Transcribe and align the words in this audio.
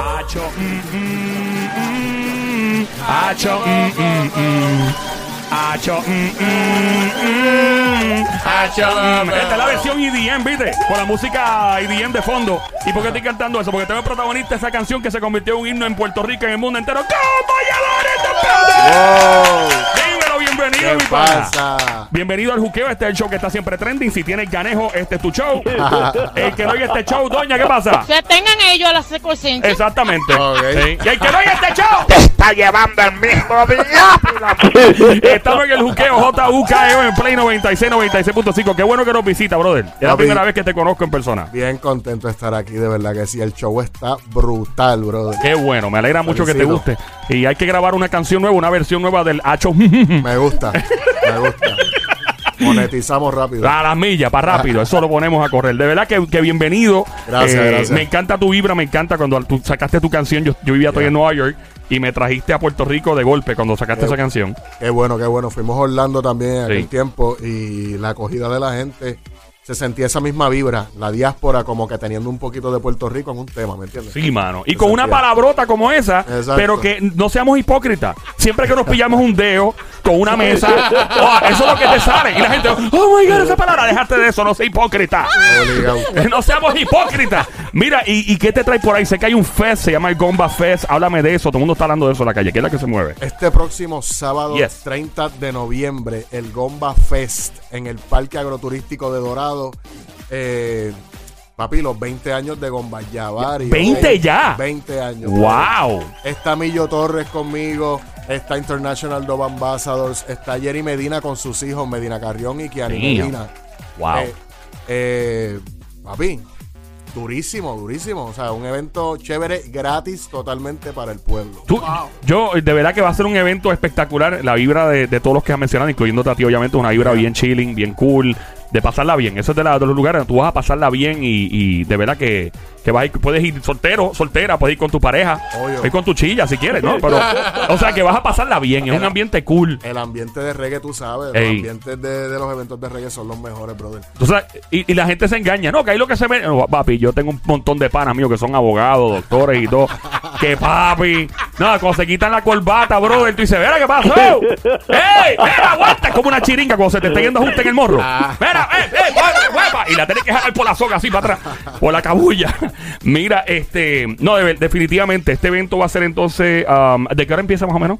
Hacho. 0.00 0.42
Hacho, 3.06 3.60
mm, 3.66 3.92
mm, 3.98 4.30
mm. 4.36 4.94
Hacho. 5.50 6.02
Hacho. 8.44 8.88
Esta 9.22 9.52
es 9.52 9.58
la 9.58 9.66
versión 9.66 10.00
EDM, 10.00 10.44
¿viste? 10.44 10.72
Con 10.88 10.96
la 10.96 11.04
música 11.04 11.80
EDM 11.80 12.12
de 12.12 12.22
fondo. 12.22 12.62
¿Y 12.86 12.92
por 12.92 13.02
qué 13.02 13.08
estoy 13.08 13.22
cantando 13.22 13.60
eso? 13.60 13.70
Porque 13.70 13.86
tengo 13.86 14.00
el 14.00 14.04
protagonista 14.04 14.50
de 14.50 14.56
esa 14.56 14.70
canción 14.70 15.02
que 15.02 15.10
se 15.10 15.20
convirtió 15.20 15.54
en 15.54 15.60
un 15.60 15.66
himno 15.68 15.86
en 15.86 15.94
Puerto 15.94 16.22
Rico 16.22 16.44
y 16.44 16.46
en 16.46 16.52
el 16.52 16.58
mundo 16.58 16.78
entero. 16.78 17.00
¡Cómo 17.00 17.18
Dímelo, 19.94 20.17
bienvenido, 20.38 20.90
¿Qué 20.90 20.94
mi 20.96 21.10
pana. 21.10 21.26
pasa? 21.50 22.08
Bienvenido 22.10 22.52
al 22.52 22.60
juqueo, 22.60 22.88
este 22.88 23.04
es 23.04 23.10
el 23.10 23.16
show 23.16 23.28
que 23.28 23.36
está 23.36 23.50
siempre 23.50 23.76
trending. 23.76 24.10
Si 24.10 24.22
tienes 24.24 24.50
ganejo, 24.50 24.90
este 24.94 25.16
es 25.16 25.22
tu 25.22 25.30
show. 25.30 25.62
el 26.34 26.54
que 26.54 26.64
no 26.64 26.72
oye 26.72 26.84
este 26.84 27.04
show, 27.04 27.28
doña, 27.28 27.58
¿qué 27.58 27.66
pasa? 27.66 28.04
Que 28.06 28.22
tengan 28.22 28.60
ellos 28.70 28.92
la 28.92 29.02
secuencia. 29.02 29.56
Exactamente. 29.56 30.34
Ok. 30.34 30.58
Sí. 30.72 30.98
Y 31.04 31.08
el 31.08 31.18
que 31.18 31.28
no 31.30 31.38
oye 31.38 31.50
este 31.52 31.82
show, 31.82 32.06
está 32.38 32.52
llevando 32.52 33.02
el 33.02 33.12
mismo 33.12 33.66
diablo. 33.66 35.18
estamos 35.28 35.64
en 35.64 35.70
el 35.72 35.82
juqueo 35.82 36.32
JUKEO 36.32 37.02
en 37.02 37.14
Play 37.14 37.36
96, 37.36 37.92
96.5. 37.92 38.76
Qué 38.76 38.82
bueno 38.84 39.04
que 39.04 39.12
nos 39.12 39.24
visita, 39.24 39.56
brother. 39.56 39.86
Es 40.00 40.08
la 40.08 40.16
primera 40.16 40.44
vez 40.44 40.54
que 40.54 40.62
te 40.62 40.72
conozco 40.72 41.04
en 41.04 41.10
persona. 41.10 41.48
Bien 41.52 41.78
contento 41.78 42.28
de 42.28 42.32
estar 42.32 42.54
aquí, 42.54 42.74
de 42.74 42.88
verdad 42.88 43.12
que 43.12 43.26
sí. 43.26 43.40
El 43.40 43.52
show 43.52 43.80
está 43.80 44.16
brutal, 44.30 45.02
brother. 45.02 45.38
Qué 45.42 45.54
bueno, 45.54 45.90
me 45.90 45.98
alegra 45.98 46.22
mucho 46.22 46.46
que 46.46 46.54
te 46.54 46.64
guste. 46.64 46.96
Y 47.28 47.44
hay 47.44 47.56
que 47.56 47.66
grabar 47.66 47.94
una 47.94 48.08
canción 48.08 48.40
nueva, 48.40 48.56
una 48.56 48.70
versión 48.70 49.02
nueva 49.02 49.24
del 49.24 49.40
Hacho. 49.44 49.74
Me 49.74 50.36
gusta, 50.36 50.72
me 50.72 51.38
gusta. 51.38 51.66
Monetizamos 52.60 53.32
rápido. 53.34 53.68
A 53.68 53.82
las 53.82 53.96
millas, 53.96 54.30
para 54.30 54.56
rápido, 54.56 54.82
eso 54.82 55.00
lo 55.00 55.08
ponemos 55.08 55.46
a 55.46 55.50
correr. 55.50 55.76
De 55.76 55.86
verdad 55.86 56.06
que, 56.06 56.26
que 56.26 56.40
bienvenido. 56.40 57.04
Eh, 57.08 57.22
Gracias, 57.28 57.64
gracias. 57.64 57.90
Me 57.90 58.02
encanta 58.02 58.38
tu 58.38 58.50
vibra, 58.50 58.74
me 58.74 58.82
encanta 58.84 59.16
cuando 59.16 59.40
tú 59.44 59.60
sacaste 59.64 60.00
tu 60.00 60.10
canción. 60.10 60.44
Yo, 60.44 60.54
yo 60.64 60.72
vivía 60.74 60.90
todavía 60.90 61.08
en 61.08 61.14
Nueva 61.14 61.34
York 61.34 61.56
y 61.90 62.00
me 62.00 62.12
trajiste 62.12 62.52
a 62.52 62.58
Puerto 62.58 62.84
Rico 62.84 63.14
de 63.16 63.24
golpe 63.24 63.54
cuando 63.54 63.76
sacaste 63.76 64.00
Qué- 64.00 64.06
esa 64.06 64.16
canción. 64.16 64.54
Qué 64.78 64.90
bueno, 64.90 65.16
qué 65.18 65.26
bueno. 65.26 65.50
Fuimos 65.50 65.76
a 65.76 65.80
Orlando 65.82 66.20
también 66.22 66.56
en 66.56 66.66
Sí. 66.66 66.72
aquel 66.72 66.88
tiempo 66.88 67.36
y 67.42 67.96
la 67.98 68.10
acogida 68.10 68.48
de 68.48 68.60
la 68.60 68.72
gente 68.74 69.18
se 69.62 69.74
sentía 69.74 70.06
esa 70.06 70.20
misma 70.20 70.48
vibra, 70.48 70.86
la 70.98 71.10
diáspora 71.12 71.62
como 71.62 71.86
que 71.86 71.98
teniendo 71.98 72.30
un 72.30 72.38
poquito 72.38 72.72
de 72.72 72.80
Puerto 72.80 73.10
Rico 73.10 73.32
en 73.32 73.38
un 73.40 73.44
tema, 73.44 73.76
¿me 73.76 73.84
entiendes? 73.84 74.14
Sí, 74.14 74.30
mano. 74.30 74.62
Y 74.64 74.70
Se 74.72 74.76
con 74.78 74.90
una 74.90 75.06
palabrota 75.06 75.66
como 75.66 75.92
esa, 75.92 76.20
Exacto. 76.20 76.54
pero 76.56 76.80
que 76.80 76.98
no 77.14 77.28
seamos 77.28 77.58
hipócritas. 77.58 78.16
Siempre 78.38 78.66
que 78.66 78.74
nos 78.74 78.86
pillamos 78.86 79.20
un 79.20 79.34
dedo 79.36 79.74
con 80.08 80.20
una 80.20 80.36
mesa, 80.36 80.68
oh, 81.20 81.46
eso 81.46 81.64
es 81.64 81.70
lo 81.70 81.76
que 81.78 81.86
te 81.86 82.00
sale. 82.00 82.32
Y 82.32 82.40
la 82.40 82.50
gente, 82.50 82.68
oh 82.70 83.18
my 83.18 83.26
God, 83.26 83.42
esa 83.42 83.56
palabra, 83.56 83.86
déjate 83.86 84.16
de 84.16 84.28
eso, 84.28 84.42
no 84.42 84.54
sea 84.54 84.64
hipócrita. 84.66 85.26
No 86.30 86.42
seamos 86.42 86.78
hipócritas. 86.78 87.46
Mira, 87.72 88.02
¿y, 88.06 88.32
y 88.32 88.36
qué 88.38 88.52
te 88.52 88.62
trae 88.64 88.78
por 88.80 88.94
ahí? 88.96 89.04
Sé 89.06 89.18
que 89.18 89.26
hay 89.26 89.34
un 89.34 89.44
fest, 89.44 89.84
se 89.84 89.92
llama 89.92 90.08
el 90.10 90.16
Gomba 90.16 90.48
Fest. 90.48 90.84
Háblame 90.88 91.22
de 91.22 91.34
eso. 91.34 91.50
Todo 91.50 91.58
el 91.58 91.60
mundo 91.60 91.72
está 91.72 91.84
hablando 91.84 92.06
de 92.06 92.12
eso 92.12 92.22
en 92.22 92.26
la 92.28 92.34
calle. 92.34 92.52
¿Qué 92.52 92.58
es 92.58 92.62
la 92.62 92.70
que 92.70 92.78
se 92.78 92.86
mueve? 92.86 93.14
Este 93.20 93.50
próximo 93.50 94.02
sábado 94.02 94.56
Yes. 94.56 94.80
30 94.84 95.28
de 95.30 95.52
noviembre, 95.52 96.26
el 96.30 96.52
Gomba 96.52 96.94
Fest 96.94 97.54
en 97.70 97.86
el 97.86 97.96
Parque 97.98 98.38
Agroturístico 98.38 99.12
de 99.12 99.20
Dorado. 99.20 99.72
Eh, 100.30 100.92
papi, 101.56 101.80
los 101.82 101.98
20 101.98 102.32
años 102.32 102.60
de 102.60 102.68
Gomba 102.70 103.00
Yavari. 103.02 103.68
20 103.68 104.20
ya. 104.20 104.54
20 104.58 105.00
años. 105.00 105.30
¡Wow! 105.30 106.04
Está 106.24 106.56
Millo 106.56 106.88
Torres 106.88 107.28
conmigo. 107.28 108.00
Está 108.28 108.58
International 108.58 109.24
Dove 109.26 109.44
Ambassadors. 109.44 110.24
Está 110.28 110.60
Jerry 110.60 110.82
Medina 110.82 111.20
con 111.20 111.36
sus 111.36 111.62
hijos, 111.62 111.88
Medina 111.88 112.20
Carrión 112.20 112.60
y 112.60 112.68
Kiani. 112.68 112.98
Medina. 112.98 113.48
¡Wow! 113.98 114.18
Eh, 114.18 114.34
eh, 114.88 115.60
papi, 116.04 116.38
durísimo, 117.14 117.74
durísimo. 117.76 118.26
O 118.26 118.32
sea, 118.34 118.52
un 118.52 118.64
evento 118.66 119.16
chévere, 119.16 119.62
gratis 119.68 120.28
totalmente 120.28 120.92
para 120.92 121.12
el 121.12 121.18
pueblo. 121.20 121.62
Tú- 121.66 121.80
Yo, 122.26 122.50
de 122.54 122.72
verdad 122.72 122.94
que 122.94 123.00
va 123.00 123.08
a 123.08 123.14
ser 123.14 123.26
un 123.26 123.36
evento 123.36 123.72
espectacular. 123.72 124.44
La 124.44 124.54
vibra 124.54 124.88
de, 124.88 125.06
de 125.06 125.20
todos 125.20 125.34
los 125.34 125.42
que 125.44 125.52
has 125.52 125.58
mencionado, 125.58 125.88
incluyendo 125.90 126.28
a 126.30 126.34
ti, 126.34 126.44
obviamente, 126.44 126.76
una 126.76 126.90
vibra 126.90 127.12
bien 127.12 127.32
chilling, 127.32 127.74
bien 127.74 127.94
cool, 127.94 128.36
de 128.70 128.82
pasarla 128.82 129.16
bien. 129.16 129.38
Eso 129.38 129.52
es 129.52 129.56
de, 129.56 129.64
la- 129.64 129.78
de 129.78 129.86
los 129.86 129.96
lugares 129.96 130.20
donde 130.20 130.28
tú 130.32 130.40
vas 130.40 130.48
a 130.48 130.52
pasarla 130.52 130.90
bien 130.90 131.22
y, 131.24 131.48
y 131.50 131.84
de 131.84 131.96
verdad 131.96 132.16
que, 132.16 132.52
que 132.84 132.90
vas 132.90 133.02
a 133.02 133.06
ir- 133.06 133.12
puedes 133.20 133.42
ir 133.42 133.62
soltero, 133.62 134.12
soltera, 134.14 134.58
puedes 134.58 134.74
ir 134.74 134.78
con 134.78 134.90
tu 134.90 135.00
pareja, 135.00 135.40
Obvio. 135.62 135.84
ir 135.86 135.90
con 135.90 136.04
tu 136.04 136.12
chilla 136.14 136.46
si 136.46 136.56
quieres, 136.58 136.82
¿no? 136.82 136.96
Pero, 137.00 137.18
o 137.70 137.78
sea, 137.78 137.92
que 137.92 138.02
vas 138.02 138.16
a 138.16 138.22
pasarla 138.22 138.58
bien. 138.60 138.86
Es 138.88 138.94
un 138.94 139.04
ambiente 139.04 139.42
cool. 139.44 139.78
El 139.82 139.96
ambiente 139.98 140.40
de 140.40 140.52
reggae, 140.52 140.80
tú 140.80 140.92
sabes, 140.92 141.34
Ey. 141.34 141.42
los 141.42 141.56
ambientes 141.70 142.02
de, 142.02 142.28
de 142.28 142.38
los 142.38 142.52
eventos 142.52 142.80
de 142.80 142.88
reggae 142.88 143.10
son 143.10 143.28
los 143.28 143.38
mejores, 143.40 143.76
brother. 143.76 144.02
Sabes, 144.26 144.44
y, 144.70 144.90
y 144.90 144.94
la 144.94 145.06
gente 145.06 145.28
se 145.28 145.36
engaña, 145.38 145.72
no, 145.72 145.82
que 145.84 145.92
ahí 145.92 145.98
lo 145.98 146.06
que 146.06 146.16
se 146.16 146.26
ve, 146.26 146.40
no, 146.42 146.66
papi, 146.66 146.98
yo 146.98 147.12
tengo 147.12 147.30
un 147.30 147.40
montón 147.46 147.78
de 147.78 147.88
panas 147.90 148.14
míos 148.14 148.30
que 148.30 148.38
son 148.38 148.54
abogados, 148.54 149.12
doctores 149.12 149.62
y 149.62 149.66
todo, 149.66 149.86
que 150.40 150.56
papi, 150.56 151.28
no, 151.58 151.66
cuando 151.80 151.94
se 151.94 152.06
quitan 152.06 152.30
la 152.32 152.42
corbata, 152.42 152.98
brother, 152.98 153.34
tú 153.34 153.42
dices, 153.42 153.58
mira, 153.58 153.78
¿qué 153.78 153.86
pasó? 153.86 154.14
¡Ey! 154.88 155.36
¡Mira, 155.38 155.72
aguanta! 155.72 156.08
Es 156.08 156.14
como 156.14 156.28
una 156.28 156.40
chiringa 156.40 156.76
cuando 156.76 156.90
se 156.90 157.00
te 157.00 157.08
está 157.08 157.20
yendo 157.20 157.40
junto 157.40 157.60
en 157.60 157.68
el 157.68 157.74
morro. 157.74 157.96
¡Mira, 157.96 158.68
eh, 158.78 158.90
eh, 158.92 159.12
huepa, 159.14 159.56
huepa! 159.56 159.84
Y 159.90 159.94
la 159.94 160.06
tenés 160.06 160.22
que 160.24 160.32
jalar 160.32 160.52
por 160.52 160.64
la 160.64 160.74
soga 160.74 160.96
así 160.96 161.10
para 161.10 161.34
atrás, 161.34 161.56
por 161.80 161.92
la 161.92 162.02
cabulla. 162.02 162.54
Mira, 163.02 163.44
este, 163.46 164.06
no, 164.20 164.36
de- 164.36 164.54
definitivamente, 164.54 165.32
este 165.32 165.48
evento 165.48 165.78
va 165.78 165.86
a 165.86 165.88
ser 165.88 166.02
entonces, 166.04 166.64
um, 166.68 167.06
¿de 167.06 167.26
qué 167.26 167.32
hora 167.32 167.40
empieza 167.40 167.66
más 167.66 167.76
o 167.76 167.78
menos? 167.78 167.98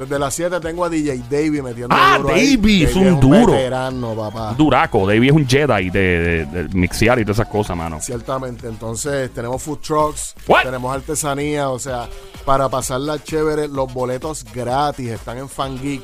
Desde 0.00 0.18
las 0.18 0.34
7 0.34 0.58
tengo 0.60 0.84
a 0.84 0.88
DJ 0.88 1.18
Davey 1.28 1.60
metiendo 1.62 1.94
Ah, 1.96 2.16
duro 2.18 2.34
ahí. 2.34 2.56
Davey, 2.56 2.84
es 2.84 2.96
un 2.96 3.20
duro. 3.20 3.52
veterano, 3.52 4.14
papá. 4.14 4.54
Duraco, 4.56 5.00
Davey 5.06 5.28
es 5.28 5.32
un 5.34 5.46
Jedi 5.46 5.90
de, 5.90 6.00
de, 6.00 6.46
de 6.46 6.68
mixear 6.74 7.18
y 7.18 7.22
todas 7.24 7.36
esas 7.40 7.48
cosas, 7.48 7.76
mano. 7.76 7.98
Ciertamente, 8.00 8.66
entonces 8.66 9.30
tenemos 9.34 9.62
food 9.62 9.78
trucks, 9.80 10.34
What? 10.48 10.62
tenemos 10.64 10.94
artesanía, 10.94 11.68
o 11.68 11.78
sea, 11.78 12.08
para 12.46 12.68
pasarla 12.70 13.22
chévere, 13.22 13.68
los 13.68 13.92
boletos 13.92 14.44
gratis 14.54 15.10
están 15.10 15.36
en 15.36 15.48
FanGeek. 15.50 16.02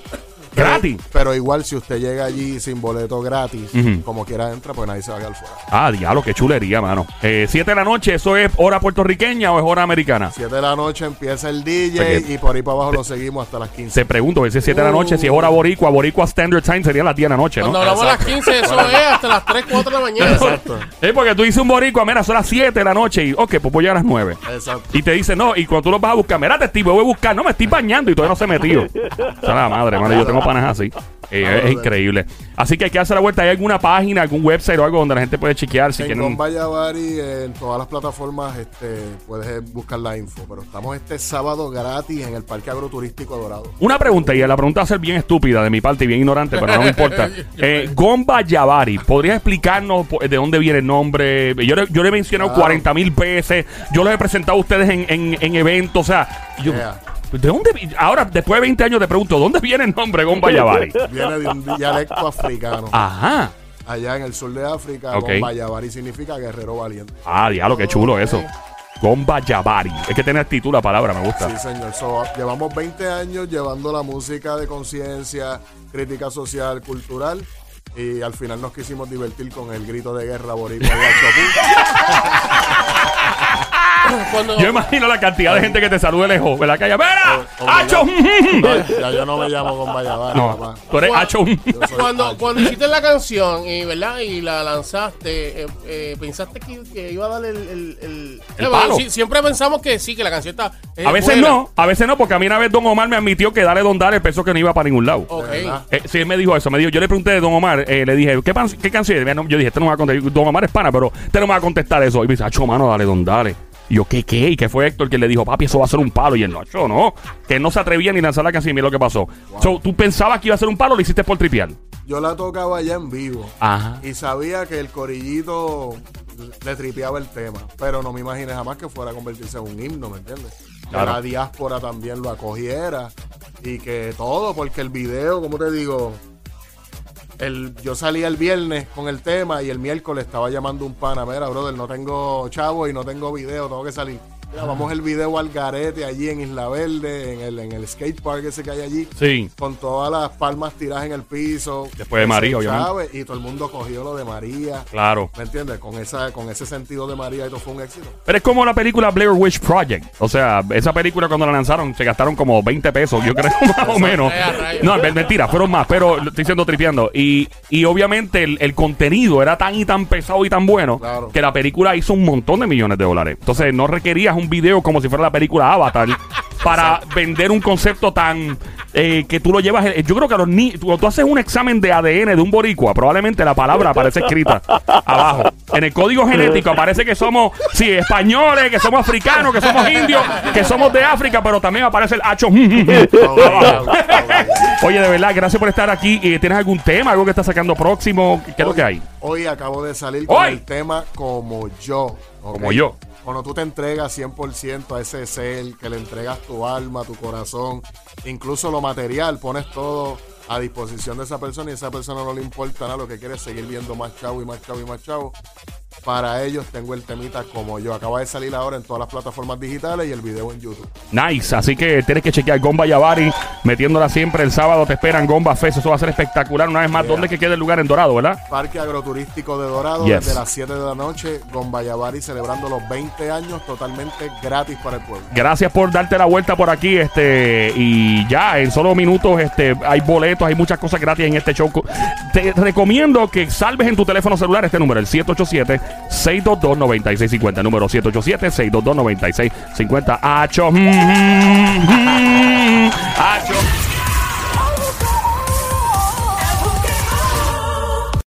¿Gratis? 0.56 0.96
Pero, 0.96 1.08
pero 1.12 1.34
igual, 1.34 1.64
si 1.64 1.76
usted 1.76 1.98
llega 1.98 2.24
allí 2.24 2.58
sin 2.60 2.80
boleto 2.80 3.20
gratis, 3.20 3.70
Ujú. 3.74 4.02
como 4.02 4.24
quiera 4.24 4.52
entra, 4.52 4.72
pues 4.74 4.86
nadie 4.88 5.02
se 5.02 5.10
va 5.10 5.16
a 5.18 5.20
quedar 5.20 5.34
fuera. 5.34 5.54
Ah, 5.70 5.92
diablo, 5.92 6.22
qué 6.22 6.34
chulería, 6.34 6.80
mano. 6.80 7.06
Eh, 7.22 7.46
siete 7.48 7.70
de 7.72 7.74
la 7.76 7.84
noche, 7.84 8.14
¿eso 8.14 8.36
es 8.36 8.50
hora 8.56 8.80
puertorriqueña 8.80 9.52
o 9.52 9.58
es 9.58 9.64
hora 9.66 9.82
americana? 9.82 10.30
7 10.34 10.54
de 10.54 10.62
la 10.62 10.74
noche 10.76 11.04
empieza 11.04 11.48
el 11.50 11.62
DJ 11.64 11.96
Porque- 11.98 12.32
y 12.34 12.38
por 12.38 12.56
ahí 12.56 12.62
para 12.62 12.74
abajo 12.76 12.92
lo 12.92 13.04
seguimos 13.04 13.44
hasta 13.44 13.58
las 13.58 13.68
15. 13.70 13.90
Se 13.92 14.04
pregunto, 14.04 14.48
si 14.50 14.58
es 14.58 14.64
7 14.64 14.80
de 14.80 14.86
la 14.86 14.92
noche, 14.92 15.18
si 15.18 15.26
es 15.26 15.32
hora 15.32 15.48
boricua, 15.48 15.90
boricua 15.90 16.24
Standard 16.24 16.62
Time 16.62 16.82
sería 16.84 17.04
las 17.04 17.14
10 17.16 17.26
de 17.28 17.36
la 17.36 17.42
noche, 17.42 17.60
Cuando 17.60 17.78
¿no? 17.78 17.82
hablamos 17.82 18.02
a 18.02 18.06
las 18.16 18.24
15, 18.24 18.58
eso 18.60 18.80
es 18.80 18.94
hasta 19.12 19.28
las 19.28 19.44
3, 19.44 19.64
4 19.70 19.90
de 19.90 19.96
la 19.96 20.02
mañana. 20.02 20.32
Exacto. 20.32 20.78
Es 21.00 21.12
porque 21.12 21.34
tú 21.34 21.42
dices 21.42 21.60
un 21.60 21.68
boricua, 21.68 22.04
mira, 22.04 22.22
son 22.24 22.34
las 22.36 22.46
7 22.46 22.72
de 22.80 22.84
la 22.84 22.94
noche 22.94 23.24
y, 23.24 23.32
ok, 23.32 23.56
pues 23.60 23.72
voy 23.72 23.82
a 23.82 23.82
llegar 23.82 23.96
a 23.96 24.00
las 24.00 24.04
9. 24.08 24.36
Exacto. 24.52 24.88
Y 24.92 25.02
te 25.02 25.12
dice, 25.12 25.34
no, 25.36 25.54
y 25.56 25.66
cuando 25.66 25.82
tú 25.84 25.90
los 25.90 26.00
vas 26.00 26.12
a 26.12 26.14
buscar, 26.14 26.38
mira, 26.40 26.58
te 26.58 26.82
voy 26.82 27.00
a 27.00 27.02
buscar, 27.02 27.34
no, 27.34 27.42
me 27.44 27.50
estoy 27.50 27.66
bañando 27.66 28.10
y 28.10 28.14
todavía 28.14 28.30
no 28.30 28.36
se 28.36 28.46
metió. 28.46 28.82
O 28.84 29.40
sea, 29.46 29.54
la 29.54 29.68
madre, 29.68 29.98
mano, 29.98 30.14
yo 30.14 30.26
tengo 30.26 30.42
panas 30.46 30.64
así. 30.78 30.90
Eh, 31.30 31.62
es 31.64 31.72
increíble. 31.72 32.24
Así 32.54 32.78
que 32.78 32.84
hay 32.84 32.90
que 32.90 33.00
hacer 33.00 33.16
la 33.16 33.20
vuelta. 33.20 33.42
¿Hay 33.42 33.48
alguna 33.48 33.80
página, 33.80 34.22
algún 34.22 34.44
website 34.44 34.78
o 34.78 34.84
algo 34.84 35.00
donde 35.00 35.16
la 35.16 35.20
gente 35.22 35.38
puede 35.38 35.56
chequear 35.56 35.92
si 35.92 36.02
en 36.02 36.06
quieren? 36.06 36.22
Gomba 36.22 36.48
Yavari, 36.48 37.18
en 37.20 37.52
todas 37.54 37.78
las 37.78 37.88
plataformas, 37.88 38.56
este, 38.56 38.96
puedes 39.26 39.72
buscar 39.72 39.98
la 39.98 40.16
info. 40.16 40.44
Pero 40.48 40.62
estamos 40.62 40.94
este 40.94 41.18
sábado 41.18 41.68
gratis 41.70 42.24
en 42.24 42.34
el 42.34 42.44
Parque 42.44 42.70
Agroturístico 42.70 43.36
Dorado. 43.36 43.64
Una 43.80 43.98
pregunta, 43.98 44.32
y 44.36 44.38
la 44.46 44.56
pregunta 44.56 44.80
va 44.80 44.84
a 44.84 44.86
ser 44.86 45.00
bien 45.00 45.16
estúpida 45.16 45.64
de 45.64 45.70
mi 45.70 45.80
parte 45.80 46.04
y 46.04 46.06
bien 46.06 46.20
ignorante, 46.20 46.58
pero 46.58 46.74
no 46.74 46.82
me 46.82 46.88
importa. 46.90 47.28
Eh, 47.58 47.90
Gomba 47.94 48.42
Yavari, 48.42 48.98
¿podrías 48.98 49.36
explicarnos 49.36 50.06
de 50.20 50.36
dónde 50.36 50.58
viene 50.60 50.78
el 50.78 50.86
nombre? 50.86 51.54
Yo, 51.66 51.74
le- 51.74 51.86
yo 51.90 52.02
le 52.04 52.10
he 52.10 52.12
mencionado 52.12 52.50
Claro. 52.50 52.62
40 52.62 52.94
mil 52.94 53.10
veces, 53.10 53.66
yo 53.92 54.04
los 54.04 54.12
he 54.14 54.18
presentado 54.18 54.56
a 54.56 54.60
ustedes 54.60 54.88
en, 54.90 55.06
en- 55.08 55.36
en 55.40 55.54
eventos, 55.56 56.02
o 56.02 56.04
sea, 56.06 56.54
yo- 56.62 56.72
Yeah. 56.72 57.00
¿De 57.40 57.48
dónde? 57.48 57.72
vi- 57.72 57.88
Ahora, 57.98 58.24
después 58.24 58.58
de 58.58 58.62
20 58.62 58.84
años, 58.84 59.00
te 59.00 59.08
pregunto, 59.08 59.38
¿dónde 59.38 59.60
viene 59.60 59.84
el 59.84 59.94
nombre 59.94 60.24
Gomba 60.24 60.50
Yavari? 60.50 60.92
Viene 61.10 61.38
de 61.38 61.48
un 61.48 61.76
dialecto 61.76 62.26
africano. 62.28 62.88
Ajá. 62.92 63.50
Allá 63.86 64.16
en 64.16 64.22
el 64.22 64.34
sur 64.34 64.52
de 64.52 64.64
África, 64.66 65.16
Ok. 65.16 65.30
Gomba 65.32 65.52
Yavari 65.52 65.90
significa 65.90 66.36
guerrero 66.38 66.76
valiente. 66.76 67.12
Ah, 67.24 67.48
diablo, 67.50 67.76
qué 67.76 67.86
chulo 67.86 68.18
eso. 68.18 68.42
Gomba 69.00 69.38
Yavari. 69.40 69.92
Es 70.08 70.14
que 70.16 70.24
tiene 70.24 70.40
actitud 70.40 70.72
la 70.72 70.80
palabra, 70.80 71.12
me 71.12 71.20
gusta. 71.24 71.48
Sí, 71.50 71.56
señor. 71.68 71.92
So, 71.94 72.24
llevamos 72.36 72.74
20 72.74 73.08
años 73.08 73.48
llevando 73.48 73.92
la 73.92 74.02
música 74.02 74.56
de 74.56 74.66
conciencia, 74.66 75.60
crítica 75.92 76.30
social, 76.30 76.80
cultural. 76.82 77.44
Y 77.96 78.20
al 78.22 78.34
final 78.34 78.60
nos 78.60 78.72
quisimos 78.72 79.08
divertir 79.08 79.50
con 79.50 79.72
el 79.72 79.86
grito 79.86 80.14
de 80.14 80.26
guerra 80.26 80.54
boricua 80.54 80.88
de. 80.88 80.94
Cuando, 84.32 84.58
Yo 84.58 84.68
imagino 84.68 85.06
la 85.08 85.18
cantidad 85.20 85.54
de 85.54 85.60
gente 85.60 85.80
que 85.80 85.88
te 85.88 85.98
salude 85.98 86.28
lejos, 86.28 86.58
¿verdad? 86.58 86.78
Que 86.78 86.84
haya, 86.84 86.96
¡Mira! 86.96 87.46
O- 87.60 87.64
o 87.64 87.68
¡Hacho! 87.70 88.04
No, 88.04 88.76
ya 89.00 89.10
yo 89.10 89.26
no 89.26 89.36
me 89.38 89.48
llamo 89.48 89.76
Gomba 89.76 90.02
Yavari, 90.02 90.38
No, 90.38 90.56
papá. 90.56 90.74
tú 90.90 90.98
eres. 90.98 91.10
Yo 91.30 91.38
soy 91.42 91.60
cuando, 91.98 92.36
cuando 92.38 92.60
hiciste 92.62 92.86
la 92.88 93.00
canción 93.02 93.66
y, 93.66 93.84
¿verdad? 93.84 94.18
y 94.20 94.40
la 94.40 94.62
lanzaste, 94.62 95.62
eh, 95.62 95.66
eh, 95.86 96.16
pensaste 96.18 96.60
que, 96.60 96.82
que 96.92 97.12
iba 97.12 97.26
a 97.26 97.28
dar 97.28 97.44
el. 97.44 97.56
el, 97.56 97.98
el- 98.02 98.42
El 98.58 98.64
Eh, 98.66 98.68
palo. 98.70 98.96
sí, 98.96 99.10
siempre 99.10 99.42
pensamos 99.42 99.80
que 99.82 99.98
sí, 99.98 100.16
que 100.16 100.24
la 100.24 100.30
canción 100.30 100.52
está. 100.58 100.72
es 100.96 101.06
A 101.06 101.12
veces 101.12 101.34
buena. 101.40 101.48
no, 101.48 101.70
a 101.76 101.86
veces 101.86 102.06
no, 102.06 102.16
porque 102.16 102.34
a 102.34 102.38
mí 102.38 102.46
una 102.46 102.58
vez 102.58 102.70
Don 102.70 102.86
Omar 102.86 103.08
me 103.08 103.16
admitió 103.16 103.52
que 103.52 103.62
Dale 103.62 103.82
Don 103.82 103.98
Dale 103.98 104.20
pensó 104.20 104.42
que 104.44 104.52
no 104.52 104.58
iba 104.58 104.72
para 104.72 104.88
ningún 104.88 105.04
lado. 105.06 105.24
Ok. 105.28 105.48
Verdad. 105.48 105.82
Eh, 105.90 106.02
sí, 106.06 106.18
él 106.18 106.26
me 106.26 106.36
dijo 106.36 106.56
eso. 106.56 106.70
Me 106.70 106.78
dijo, 106.78 106.90
yo 106.90 107.00
le 107.00 107.08
pregunté 107.08 107.30
de 107.32 107.40
Don 107.40 107.52
Omar, 107.52 107.84
eh, 107.88 108.04
le 108.06 108.16
dije, 108.16 108.40
¿qué, 108.44 108.54
pan- 108.54 108.68
qué 108.80 108.90
canción? 108.90 109.26
es? 109.28 109.36
Yo 109.48 109.56
dije, 109.58 109.68
este 109.68 109.80
no 109.80 109.86
me 109.86 109.90
va 109.90 109.94
a 109.94 109.96
contestar. 109.98 110.32
Don 110.32 110.46
Omar 110.48 110.64
es 110.64 110.70
pana, 110.70 110.90
pero 110.92 111.12
este 111.24 111.40
no 111.40 111.46
me 111.46 111.52
va 111.52 111.56
a 111.56 111.60
contestar 111.60 112.02
eso. 112.02 112.24
Y 112.24 112.28
me 112.28 112.32
dice, 112.34 112.44
acho, 112.44 112.66
mano, 112.66 112.88
dale, 112.88 113.04
don, 113.04 113.24
dale. 113.24 113.54
Y 113.88 113.94
yo, 113.94 114.04
¿qué, 114.04 114.22
qué? 114.24 114.50
Y 114.50 114.56
que 114.56 114.68
fue 114.68 114.86
Héctor 114.86 115.08
que 115.08 115.18
le 115.18 115.28
dijo, 115.28 115.44
papi, 115.44 115.66
eso 115.66 115.78
va 115.78 115.84
a 115.84 115.88
ser 115.88 116.00
un 116.00 116.10
palo. 116.10 116.36
Y 116.36 116.42
él, 116.42 116.52
no, 116.52 116.88
no. 116.88 117.14
Que 117.46 117.58
no 117.58 117.70
se 117.70 117.80
atrevía 117.80 118.12
ni 118.12 118.20
lanzar 118.20 118.44
la 118.44 118.52
canción. 118.52 118.74
Mira 118.74 118.86
lo 118.86 118.90
que 118.90 118.98
pasó. 118.98 119.28
So, 119.62 119.80
¿Tú 119.80 119.94
pensabas 119.94 120.40
que 120.40 120.48
iba 120.48 120.54
a 120.54 120.58
ser 120.58 120.68
un 120.68 120.76
palo 120.76 120.94
o 120.94 120.96
lo 120.96 121.02
hiciste 121.02 121.24
por 121.24 121.38
tripear? 121.38 121.70
Yo 122.06 122.20
la 122.20 122.36
tocaba 122.36 122.78
allá 122.78 122.94
en 122.94 123.10
vivo. 123.10 123.48
Ajá. 123.60 124.00
Y 124.02 124.14
sabía 124.14 124.66
que 124.66 124.78
el 124.78 124.88
corillito 124.88 125.96
le 126.64 126.76
tripeaba 126.76 127.18
el 127.18 127.28
tema. 127.28 127.60
Pero 127.78 128.02
no 128.02 128.12
me 128.12 128.20
imaginé 128.20 128.52
jamás 128.52 128.76
que 128.76 128.88
fuera 128.88 129.10
a 129.10 129.14
convertirse 129.14 129.58
en 129.58 129.64
un 129.64 129.82
himno, 129.82 130.10
¿me 130.10 130.18
entiendes? 130.18 130.52
Claro. 130.90 131.06
Que 131.06 131.12
la 131.12 131.22
diáspora 131.22 131.80
también 131.80 132.22
lo 132.22 132.30
acogiera. 132.30 133.10
Y 133.62 133.78
que 133.78 134.14
todo, 134.16 134.54
porque 134.54 134.80
el 134.80 134.90
video, 134.90 135.40
como 135.40 135.58
te 135.58 135.70
digo, 135.70 136.12
el, 137.38 137.74
yo 137.82 137.94
salía 137.94 138.28
el 138.28 138.36
viernes 138.36 138.88
con 138.94 139.08
el 139.08 139.22
tema 139.22 139.62
y 139.62 139.70
el 139.70 139.78
miércoles 139.78 140.24
estaba 140.24 140.50
llamando 140.50 140.86
un 140.86 140.94
pana. 140.94 141.24
Mira, 141.24 141.48
brother, 141.48 141.74
no 141.74 141.86
tengo 141.86 142.48
chavo 142.48 142.88
y 142.88 142.92
no 142.92 143.04
tengo 143.04 143.32
video, 143.32 143.68
tengo 143.68 143.84
que 143.84 143.92
salir. 143.92 144.18
Mira, 144.56 144.68
vamos 144.68 144.90
el 144.90 145.02
video 145.02 145.38
al 145.38 145.50
garete 145.50 146.06
allí 146.06 146.30
en 146.30 146.40
Isla 146.40 146.66
Verde, 146.70 147.34
en 147.34 147.40
el, 147.42 147.58
en 147.58 147.72
el 147.72 147.86
skate 147.86 148.22
park 148.22 148.42
ese 148.46 148.62
que 148.62 148.70
hay 148.70 148.80
allí 148.80 149.06
Sí. 149.18 149.50
con 149.58 149.74
todas 149.76 150.10
las 150.10 150.30
palmas 150.38 150.72
tiradas 150.72 151.04
en 151.04 151.12
el 151.12 151.24
piso. 151.24 151.86
Después 151.94 152.22
de 152.22 152.26
María, 152.26 152.56
obviamente. 152.56 153.18
Y 153.18 153.24
todo 153.24 153.36
el 153.36 153.42
mundo 153.42 153.70
cogió 153.70 154.02
lo 154.02 154.16
de 154.16 154.24
María. 154.24 154.82
Claro. 154.90 155.28
¿Me 155.36 155.42
entiendes? 155.42 155.78
Con, 155.78 155.98
esa, 155.98 156.32
con 156.32 156.48
ese 156.48 156.64
sentido 156.64 157.06
de 157.06 157.14
María, 157.14 157.44
esto 157.44 157.58
fue 157.58 157.74
un 157.74 157.82
éxito. 157.82 158.06
Pero 158.24 158.38
es 158.38 158.42
como 158.42 158.64
la 158.64 158.72
película 158.72 159.10
Blair 159.10 159.32
Witch 159.32 159.60
Project. 159.60 160.06
O 160.20 160.28
sea, 160.28 160.62
esa 160.70 160.90
película 160.94 161.28
cuando 161.28 161.44
la 161.44 161.52
lanzaron 161.52 161.94
se 161.94 162.04
gastaron 162.04 162.34
como 162.34 162.62
20 162.62 162.92
pesos, 162.94 163.22
yo 163.26 163.34
creo, 163.34 163.52
más 163.76 163.88
o 163.88 163.98
menos. 163.98 164.32
No, 164.82 164.96
mentira, 165.12 165.48
fueron 165.48 165.70
más, 165.70 165.86
pero 165.86 166.16
lo 166.16 166.30
estoy 166.30 166.44
diciendo 166.44 166.64
tripeando. 166.64 167.10
Y, 167.12 167.46
y 167.68 167.84
obviamente 167.84 168.42
el, 168.42 168.56
el 168.62 168.74
contenido 168.74 169.42
era 169.42 169.58
tan 169.58 169.74
y 169.74 169.84
tan 169.84 170.06
pesado 170.06 170.46
y 170.46 170.48
tan 170.48 170.64
bueno 170.64 170.98
Claro. 170.98 171.28
que 171.28 171.42
la 171.42 171.52
película 171.52 171.94
hizo 171.94 172.14
un 172.14 172.24
montón 172.24 172.60
de 172.60 172.66
millones 172.66 172.96
de 172.96 173.04
dólares. 173.04 173.36
Entonces 173.38 173.74
no 173.74 173.86
requerías 173.86 174.34
un 174.34 174.45
video 174.48 174.82
como 174.82 175.00
si 175.00 175.08
fuera 175.08 175.22
la 175.24 175.30
película 175.30 175.72
Avatar 175.72 176.08
para 176.64 177.00
vender 177.14 177.50
un 177.50 177.60
concepto 177.60 178.12
tan 178.12 178.56
eh, 178.92 179.24
que 179.28 179.40
tú 179.40 179.52
lo 179.52 179.60
llevas. 179.60 179.84
eh, 179.86 180.02
Yo 180.06 180.14
creo 180.16 180.26
que 180.26 180.34
a 180.34 180.38
los 180.38 180.48
niños, 180.48 180.80
cuando 180.80 180.98
tú 180.98 181.06
haces 181.06 181.24
un 181.24 181.38
examen 181.38 181.80
de 181.80 181.92
ADN 181.92 182.34
de 182.34 182.40
un 182.40 182.50
boricua, 182.50 182.94
probablemente 182.94 183.44
la 183.44 183.54
palabra 183.54 183.90
aparece 183.90 184.20
escrita 184.20 184.62
abajo. 184.86 185.50
En 185.74 185.84
el 185.84 185.92
código 185.92 186.26
genético 186.26 186.70
aparece 186.70 187.04
que 187.04 187.14
somos, 187.14 187.52
sí, 187.74 187.90
españoles, 187.90 188.70
que 188.70 188.80
somos 188.80 189.00
africanos, 189.00 189.52
que 189.52 189.60
somos 189.60 189.88
indios, 189.90 190.22
que 190.54 190.64
somos 190.64 190.92
de 190.92 191.04
África, 191.04 191.42
pero 191.42 191.60
también 191.60 191.84
aparece 191.84 192.14
el 192.16 192.22
hacho. 192.24 192.48
Oye, 194.82 195.00
de 195.00 195.08
verdad, 195.08 195.32
gracias 195.34 195.58
por 195.60 195.68
estar 195.68 195.88
aquí. 195.90 196.20
Eh, 196.22 196.38
¿Tienes 196.38 196.58
algún 196.58 196.78
tema, 196.78 197.10
algo 197.12 197.24
que 197.24 197.30
estás 197.30 197.46
sacando 197.46 197.74
próximo? 197.74 198.42
¿Qué 198.44 198.62
es 198.62 198.68
lo 198.68 198.74
que 198.74 198.82
hay? 198.82 199.02
Hoy 199.20 199.46
acabo 199.46 199.84
de 199.84 199.94
salir 199.94 200.26
con 200.26 200.36
Hoy. 200.36 200.52
el 200.52 200.62
tema 200.62 201.04
Como 201.14 201.68
Yo. 201.80 202.16
Como 202.42 202.70
yo. 202.72 202.96
Cuando 203.26 203.42
tú 203.42 203.54
te 203.54 203.60
entregas 203.60 204.16
100% 204.16 204.96
a 204.96 205.00
ese 205.00 205.26
ser, 205.26 205.76
que 205.78 205.90
le 205.90 205.96
entregas 205.96 206.38
tu 206.42 206.64
alma, 206.64 207.02
tu 207.02 207.16
corazón, 207.16 207.82
incluso 208.24 208.70
lo 208.70 208.80
material, 208.80 209.40
pones 209.40 209.68
todo 209.72 210.16
a 210.46 210.60
disposición 210.60 211.18
de 211.18 211.24
esa 211.24 211.40
persona 211.40 211.70
y 211.70 211.72
a 211.72 211.74
esa 211.74 211.90
persona 211.90 212.22
no 212.22 212.32
le 212.32 212.40
importa 212.40 212.84
nada, 212.84 212.98
lo 212.98 213.08
que 213.08 213.18
quiere 213.18 213.34
es 213.34 213.42
seguir 213.42 213.66
viendo 213.66 213.96
más 213.96 214.14
chavo 214.14 214.40
y 214.42 214.44
más 214.44 214.62
chavo 214.62 214.78
y 214.78 214.84
más 214.84 215.02
chavo. 215.02 215.32
Para 216.04 216.42
ellos 216.44 216.64
tengo 216.70 216.94
el 216.94 217.02
temita 217.02 217.42
como 217.52 217.78
yo. 217.78 217.92
Acaba 217.94 218.20
de 218.20 218.26
salir 218.26 218.54
ahora 218.54 218.76
en 218.76 218.84
todas 218.84 219.00
las 219.00 219.08
plataformas 219.08 219.58
digitales 219.58 220.06
y 220.08 220.12
el 220.12 220.20
video 220.20 220.52
en 220.52 220.60
YouTube. 220.60 220.88
Nice, 221.10 221.54
así 221.56 221.74
que 221.74 222.02
tienes 222.04 222.22
que 222.22 222.30
chequear 222.30 222.60
Gomba 222.60 222.86
Yavari, 222.86 223.32
metiéndola 223.64 224.08
siempre. 224.08 224.44
El 224.44 224.52
sábado 224.52 224.86
te 224.86 224.92
esperan 224.92 225.26
Gomba 225.26 225.56
Fest, 225.56 225.78
eso 225.78 225.90
va 225.90 225.96
a 225.96 225.98
ser 225.98 226.10
espectacular. 226.10 226.68
Una 226.68 226.80
vez 226.80 226.90
más, 226.90 227.06
¿dónde 227.08 227.26
es 227.26 227.30
que 227.30 227.38
queda 227.38 227.54
el 227.54 227.60
lugar 227.60 227.80
en 227.80 227.88
Dorado, 227.88 228.14
verdad? 228.14 228.38
Parque 228.48 228.78
Agroturístico 228.78 229.60
de 229.60 229.68
Dorado 229.68 230.06
Yes. 230.06 230.20
desde 230.26 230.34
las 230.34 230.48
7 230.50 230.72
de 230.74 230.84
la 230.84 230.94
noche, 230.94 231.40
con 231.52 231.72
Bayavari 231.72 232.22
celebrando 232.22 232.68
los 232.68 232.88
20 232.88 233.30
años 233.30 233.64
totalmente 233.66 234.30
gratis 234.42 234.78
para 234.84 234.98
el 234.98 235.02
pueblo. 235.02 235.26
Gracias 235.34 235.72
por 235.72 235.90
darte 235.90 236.16
la 236.18 236.26
vuelta 236.26 236.54
por 236.54 236.70
aquí, 236.70 236.96
este, 236.98 237.72
y 237.74 238.26
ya 238.28 238.58
en 238.60 238.70
solo 238.70 238.94
minutos, 238.94 239.40
este, 239.40 239.76
hay 239.84 240.00
boletos, 240.00 240.46
hay 240.46 240.54
muchas 240.54 240.78
cosas 240.78 241.00
gratis 241.00 241.26
en 241.26 241.34
este 241.36 241.52
show. 241.52 241.70
Te 242.32 242.52
recomiendo 242.52 243.28
que 243.28 243.50
salves 243.50 243.88
en 243.88 243.96
tu 243.96 244.04
teléfono 244.04 244.36
celular 244.36 244.64
este 244.64 244.78
número, 244.78 245.00
el 245.00 245.06
622-9650. 246.08 247.62
Número 247.62 247.88
787-622-9650. 247.88 250.18
Acho. 250.20 250.68
Acho. 253.18 253.75